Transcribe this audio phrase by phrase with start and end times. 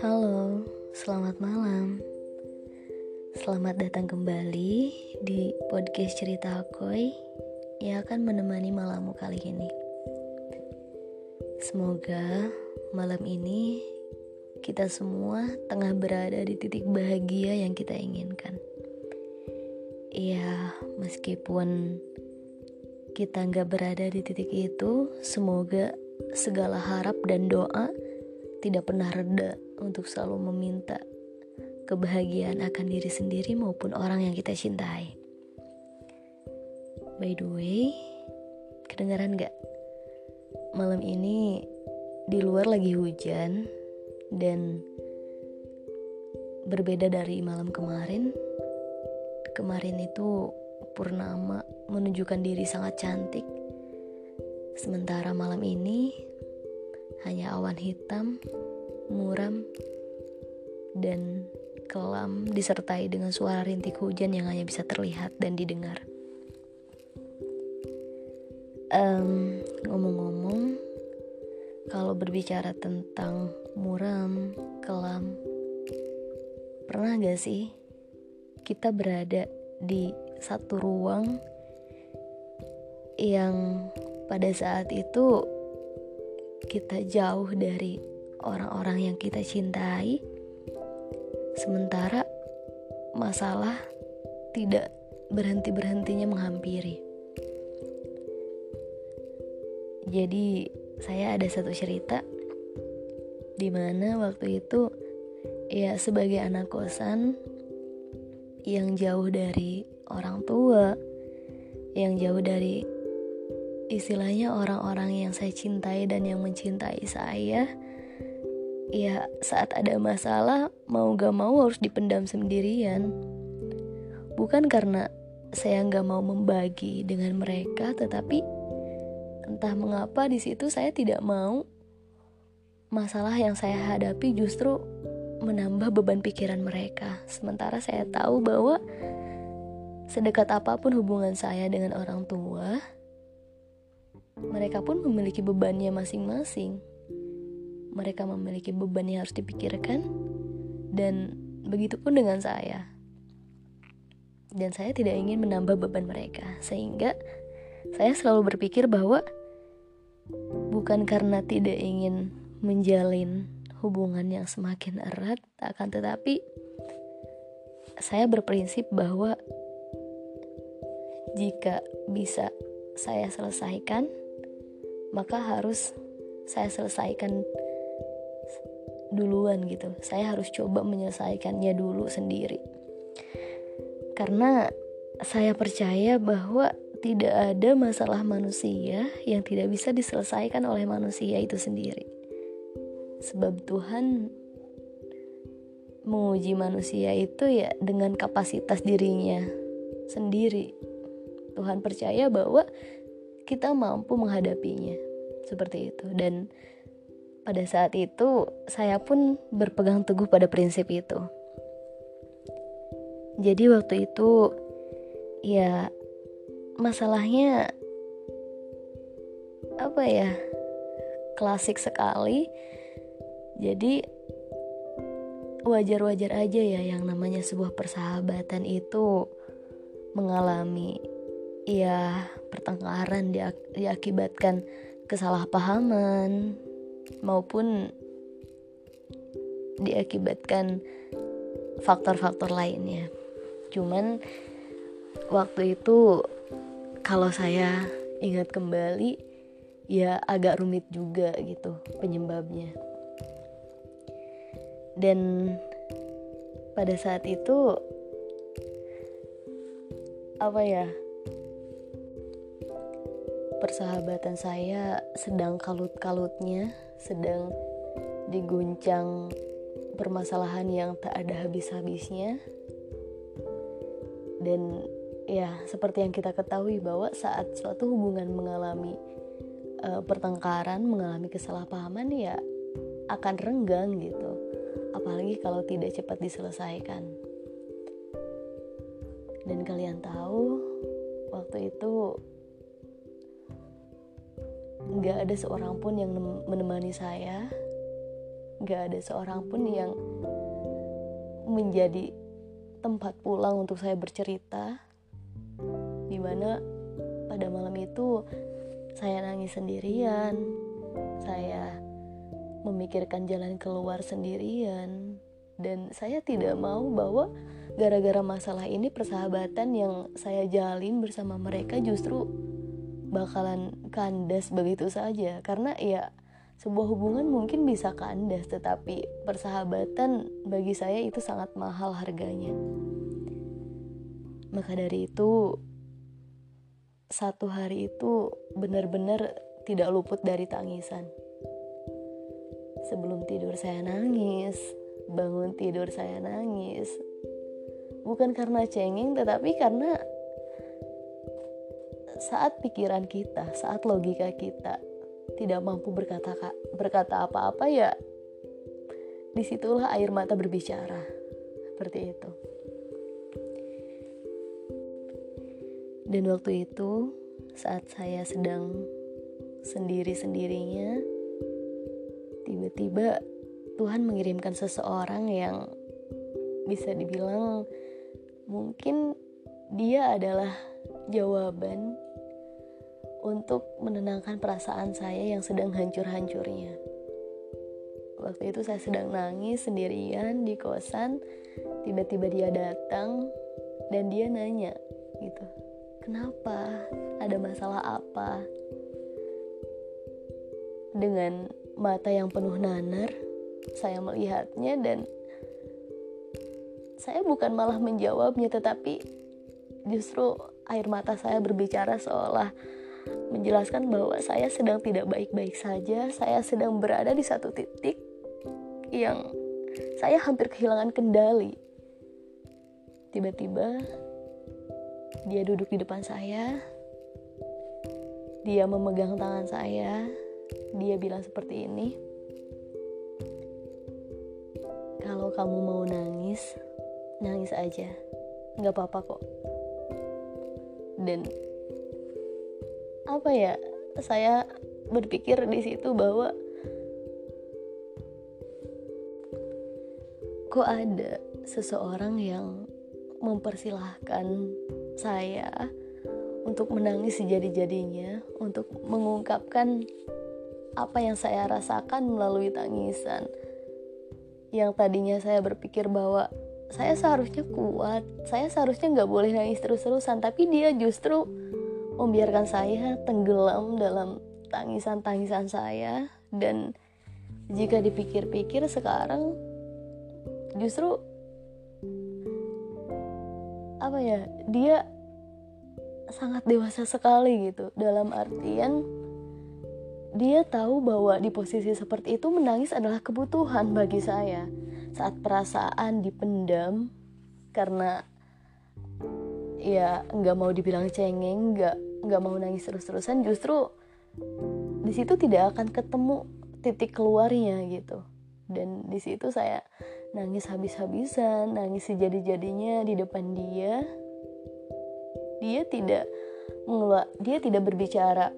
[0.00, 0.64] Halo,
[0.96, 2.00] selamat malam.
[3.36, 4.74] Selamat datang kembali
[5.20, 7.12] di podcast cerita Akoy
[7.84, 9.68] yang akan menemani malammu kali ini.
[11.60, 12.48] Semoga
[12.96, 13.84] malam ini
[14.64, 18.56] kita semua tengah berada di titik bahagia yang kita inginkan.
[20.16, 22.00] Iya, meskipun
[23.16, 25.96] kita nggak berada di titik itu, semoga
[26.36, 27.88] segala harap dan doa
[28.60, 31.00] tidak pernah reda untuk selalu meminta
[31.88, 35.16] kebahagiaan akan diri sendiri maupun orang yang kita cintai.
[37.16, 37.96] By the way,
[38.92, 39.56] kedengaran gak?
[40.76, 41.64] Malam ini
[42.28, 43.64] di luar lagi hujan
[44.28, 44.84] dan
[46.68, 48.36] berbeda dari malam kemarin
[49.56, 50.52] Kemarin itu
[50.96, 51.60] purnama
[51.92, 53.44] menunjukkan diri sangat cantik.
[54.80, 56.08] Sementara malam ini
[57.28, 58.40] hanya awan hitam,
[59.12, 59.60] muram,
[60.96, 61.44] dan
[61.86, 66.00] kelam disertai dengan suara rintik hujan yang hanya bisa terlihat dan didengar.
[68.90, 70.80] Um, ngomong-ngomong,
[71.92, 75.36] kalau berbicara tentang muram, kelam,
[76.88, 77.68] pernah gak sih
[78.64, 79.46] kita berada
[79.82, 81.38] di satu ruang
[83.16, 83.86] yang
[84.28, 85.44] pada saat itu
[86.66, 87.96] kita jauh dari
[88.42, 90.20] orang-orang yang kita cintai,
[91.56, 92.26] sementara
[93.16, 93.78] masalah
[94.52, 94.92] tidak
[95.32, 97.00] berhenti-berhentinya menghampiri.
[100.06, 100.70] Jadi,
[101.02, 102.22] saya ada satu cerita
[103.56, 104.92] di mana waktu itu
[105.72, 107.34] ya sebagai anak kosan
[108.68, 110.94] yang jauh dari orang tua,
[111.96, 112.84] yang jauh dari
[113.88, 117.70] istilahnya orang-orang yang saya cintai dan yang mencintai saya.
[118.94, 123.10] Ya, saat ada masalah, mau gak mau harus dipendam sendirian.
[124.38, 125.10] Bukan karena
[125.50, 128.44] saya gak mau membagi dengan mereka, tetapi
[129.46, 131.66] entah mengapa di situ saya tidak mau
[132.90, 134.78] masalah yang saya hadapi justru
[135.42, 137.22] menambah beban pikiran mereka.
[137.26, 138.78] Sementara saya tahu bahwa
[140.06, 142.78] sedekat apa pun hubungan saya dengan orang tua,
[144.38, 146.78] mereka pun memiliki bebannya masing-masing.
[147.96, 150.04] Mereka memiliki beban yang harus dipikirkan,
[150.92, 151.32] dan
[151.64, 152.84] begitu pun dengan saya.
[154.52, 157.16] Dan saya tidak ingin menambah beban mereka, sehingga
[157.96, 159.24] saya selalu berpikir bahwa
[160.70, 163.48] bukan karena tidak ingin menjalin
[163.80, 166.40] hubungan yang semakin erat, akan tetapi
[167.96, 169.40] saya berprinsip bahwa
[171.36, 172.48] jika bisa
[172.96, 174.08] saya selesaikan,
[175.12, 175.92] maka harus
[176.48, 177.44] saya selesaikan
[179.12, 179.92] duluan gitu.
[180.00, 182.58] Saya harus coba menyelesaikannya dulu sendiri.
[184.16, 184.66] Karena
[185.20, 186.72] saya percaya bahwa
[187.04, 192.16] tidak ada masalah manusia yang tidak bisa diselesaikan oleh manusia itu sendiri
[193.20, 194.30] sebab Tuhan
[196.06, 199.42] menguji manusia itu ya dengan kapasitas dirinya
[200.06, 200.70] sendiri.
[201.56, 202.68] Tuhan percaya bahwa
[203.48, 204.94] kita mampu menghadapinya.
[205.48, 206.06] Seperti itu.
[206.12, 206.52] Dan
[207.46, 211.16] pada saat itu saya pun berpegang teguh pada prinsip itu.
[213.40, 214.52] Jadi waktu itu
[215.40, 215.88] ya
[216.76, 217.72] masalahnya
[219.80, 220.30] apa ya?
[221.36, 222.48] Klasik sekali.
[223.56, 224.04] Jadi
[225.66, 229.26] wajar-wajar aja ya yang namanya sebuah persahabatan itu
[230.14, 230.96] mengalami
[231.66, 233.34] ya pertengkaran
[233.74, 234.62] diakibatkan
[235.10, 236.54] kesalahpahaman
[237.20, 237.90] maupun
[239.82, 240.80] diakibatkan
[241.84, 243.10] faktor-faktor lainnya.
[243.74, 244.22] Cuman
[245.28, 246.22] waktu itu
[247.04, 247.84] kalau saya
[248.22, 249.20] ingat kembali
[249.86, 252.74] ya agak rumit juga gitu penyebabnya
[254.98, 255.52] dan
[256.72, 257.76] pada saat itu
[260.40, 260.86] apa ya
[263.66, 266.70] persahabatan saya sedang kalut-kalutnya
[267.02, 267.50] sedang
[268.30, 269.34] diguncang
[269.98, 272.38] permasalahan yang tak ada habis-habisnya
[274.38, 274.86] dan
[275.26, 278.94] ya seperti yang kita ketahui bahwa saat suatu hubungan mengalami
[279.82, 282.38] uh, pertengkaran mengalami kesalahpahaman ya
[283.10, 284.30] akan renggang gitu
[284.94, 287.02] apalagi kalau tidak cepat diselesaikan.
[289.46, 290.58] Dan kalian tahu,
[291.30, 292.18] waktu itu
[294.96, 296.10] nggak ada seorang pun yang
[296.48, 297.52] menemani saya.
[298.64, 299.92] Nggak ada seorang pun yang
[301.44, 302.10] menjadi
[302.80, 304.80] tempat pulang untuk saya bercerita.
[306.08, 306.56] Di mana
[307.28, 308.24] pada malam itu
[308.96, 310.32] saya nangis sendirian.
[311.20, 311.76] Saya
[312.64, 315.20] memikirkan jalan keluar sendirian.
[315.56, 317.32] Dan saya tidak mau bahwa
[317.76, 322.24] gara-gara masalah ini persahabatan yang saya jalin bersama mereka justru
[323.16, 325.40] bakalan kandas begitu saja.
[325.40, 326.12] Karena ya
[326.60, 332.52] sebuah hubungan mungkin bisa kandas tetapi persahabatan bagi saya itu sangat mahal harganya.
[334.52, 335.56] Maka dari itu
[337.08, 339.32] satu hari itu benar-benar
[339.64, 341.08] tidak luput dari tangisan.
[342.92, 344.60] Sebelum tidur saya nangis
[345.10, 346.90] bangun tidur saya nangis.
[348.06, 349.98] Bukan karena cengeng tetapi karena
[352.16, 354.80] saat pikiran kita saat logika kita
[355.36, 356.32] tidak mampu berkata
[356.74, 357.90] berkata apa-apa ya
[359.36, 361.04] di situlah air mata berbicara.
[361.68, 362.30] Seperti itu.
[366.08, 367.12] Dan waktu itu
[367.52, 368.72] saat saya sedang
[369.60, 371.04] sendiri-sendirinya
[372.48, 373.20] tiba-tiba
[373.76, 375.68] Tuhan mengirimkan seseorang yang
[376.64, 377.68] bisa dibilang
[378.48, 379.12] mungkin
[379.76, 380.56] dia adalah
[381.12, 382.05] jawaban
[383.24, 386.74] untuk menenangkan perasaan saya yang sedang hancur-hancurnya.
[388.16, 391.20] Waktu itu saya sedang nangis sendirian di kosan,
[391.84, 393.28] tiba-tiba dia datang
[393.92, 394.72] dan dia nanya
[395.20, 395.44] gitu,
[396.02, 396.88] kenapa?
[397.20, 398.40] Ada masalah apa?
[400.96, 403.12] Dengan mata yang penuh nanar,
[403.76, 404.98] saya melihatnya dan
[406.96, 408.98] saya bukan malah menjawabnya tetapi
[409.86, 410.34] justru
[410.66, 412.50] air mata saya berbicara seolah
[413.30, 417.98] menjelaskan bahwa saya sedang tidak baik-baik saja, saya sedang berada di satu titik
[418.94, 419.30] yang
[419.98, 421.58] saya hampir kehilangan kendali.
[423.10, 423.80] Tiba-tiba
[425.26, 426.60] dia duduk di depan saya.
[428.46, 430.06] Dia memegang tangan saya.
[430.76, 431.98] Dia bilang seperti ini.
[435.02, 436.54] Kalau kamu mau nangis,
[437.18, 437.90] nangis aja.
[438.60, 439.22] Nggak apa-apa kok.
[441.02, 441.26] Dan
[443.06, 443.54] apa ya
[444.02, 444.44] saya
[444.90, 446.34] berpikir di situ bahwa
[450.52, 452.66] kok ada seseorang yang
[453.22, 454.26] mempersilahkan
[454.98, 455.50] saya
[456.46, 459.82] untuk menangis sejadi-jadinya untuk mengungkapkan
[460.76, 463.26] apa yang saya rasakan melalui tangisan
[464.54, 466.30] yang tadinya saya berpikir bahwa
[466.70, 471.26] saya seharusnya kuat saya seharusnya nggak boleh nangis terus-terusan tapi dia justru
[471.96, 474.20] membiarkan saya tenggelam dalam
[474.52, 476.08] tangisan-tangisan saya.
[476.30, 476.76] Dan
[477.50, 479.34] jika dipikir-pikir sekarang
[480.56, 480.98] justru
[483.78, 484.76] apa ya dia
[486.10, 487.70] sangat dewasa sekali gitu.
[487.74, 488.82] Dalam artian
[490.16, 494.48] dia tahu bahwa di posisi seperti itu menangis adalah kebutuhan bagi saya.
[494.96, 496.88] Saat perasaan dipendam
[497.52, 498.00] karena
[499.60, 501.76] ya nggak mau dibilang cengeng nggak
[502.06, 503.68] nggak mau nangis terus-terusan justru
[504.86, 506.16] di situ tidak akan ketemu
[506.62, 508.02] titik keluarnya gitu.
[508.46, 509.62] Dan di situ saya
[510.14, 513.82] nangis habis-habisan nangis sejadi-jadinya di depan dia.
[515.42, 516.06] Dia tidak
[516.64, 518.30] mengeluar dia tidak berbicara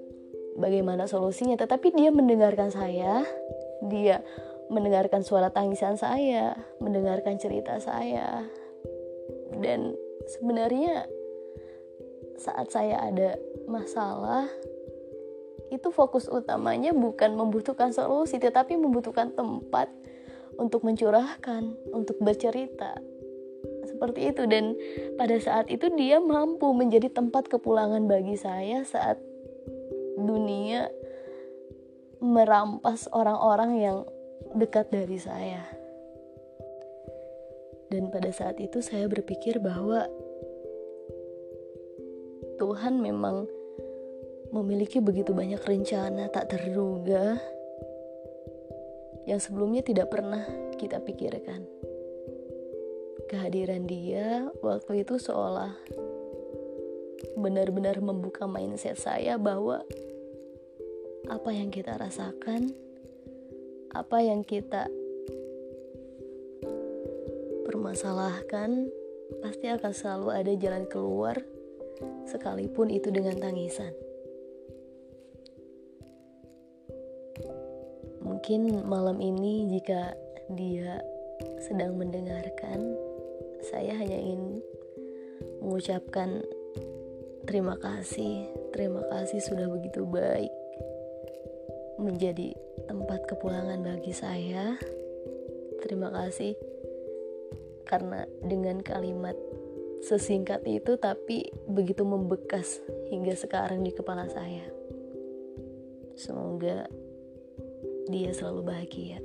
[0.58, 3.22] bagaimana solusinya tetapi dia mendengarkan saya
[3.84, 4.24] dia
[4.68, 8.48] mendengarkan suara tangisan saya mendengarkan cerita saya.
[9.52, 9.96] Dan
[10.28, 11.08] sebenarnya
[12.38, 13.34] saat saya ada
[13.66, 14.46] masalah
[15.68, 19.92] itu fokus utamanya bukan membutuhkan solusi tetapi membutuhkan tempat
[20.58, 22.98] untuk mencurahkan, untuk bercerita.
[23.86, 24.74] Seperti itu dan
[25.16, 29.18] pada saat itu dia mampu menjadi tempat kepulangan bagi saya saat
[30.18, 30.90] dunia
[32.18, 33.98] merampas orang-orang yang
[34.58, 35.62] dekat dari saya.
[37.88, 40.04] Dan pada saat itu saya berpikir bahwa
[42.58, 43.46] Tuhan memang
[44.50, 47.38] memiliki begitu banyak rencana tak terduga
[49.28, 50.42] yang sebelumnya tidak pernah
[50.74, 51.62] kita pikirkan.
[53.28, 55.76] Kehadiran dia waktu itu seolah
[57.38, 59.84] benar-benar membuka mindset saya bahwa
[61.28, 62.72] apa yang kita rasakan,
[63.92, 64.88] apa yang kita
[67.68, 68.88] permasalahkan,
[69.44, 71.36] pasti akan selalu ada jalan keluar
[72.26, 73.90] sekalipun itu dengan tangisan.
[78.38, 80.14] mungkin malam ini jika
[80.54, 81.02] dia
[81.60, 82.96] sedang mendengarkan,
[83.60, 84.62] saya hanya ingin
[85.60, 86.40] mengucapkan
[87.50, 88.48] terima kasih.
[88.72, 90.48] Terima kasih sudah begitu baik
[91.98, 92.54] menjadi
[92.86, 94.80] tempat kepulangan bagi saya.
[95.84, 96.54] Terima kasih
[97.90, 99.34] karena dengan kalimat
[100.02, 104.66] sesingkat itu tapi begitu membekas hingga sekarang di kepala saya.
[106.18, 106.86] Semoga
[108.10, 109.22] dia selalu bahagia.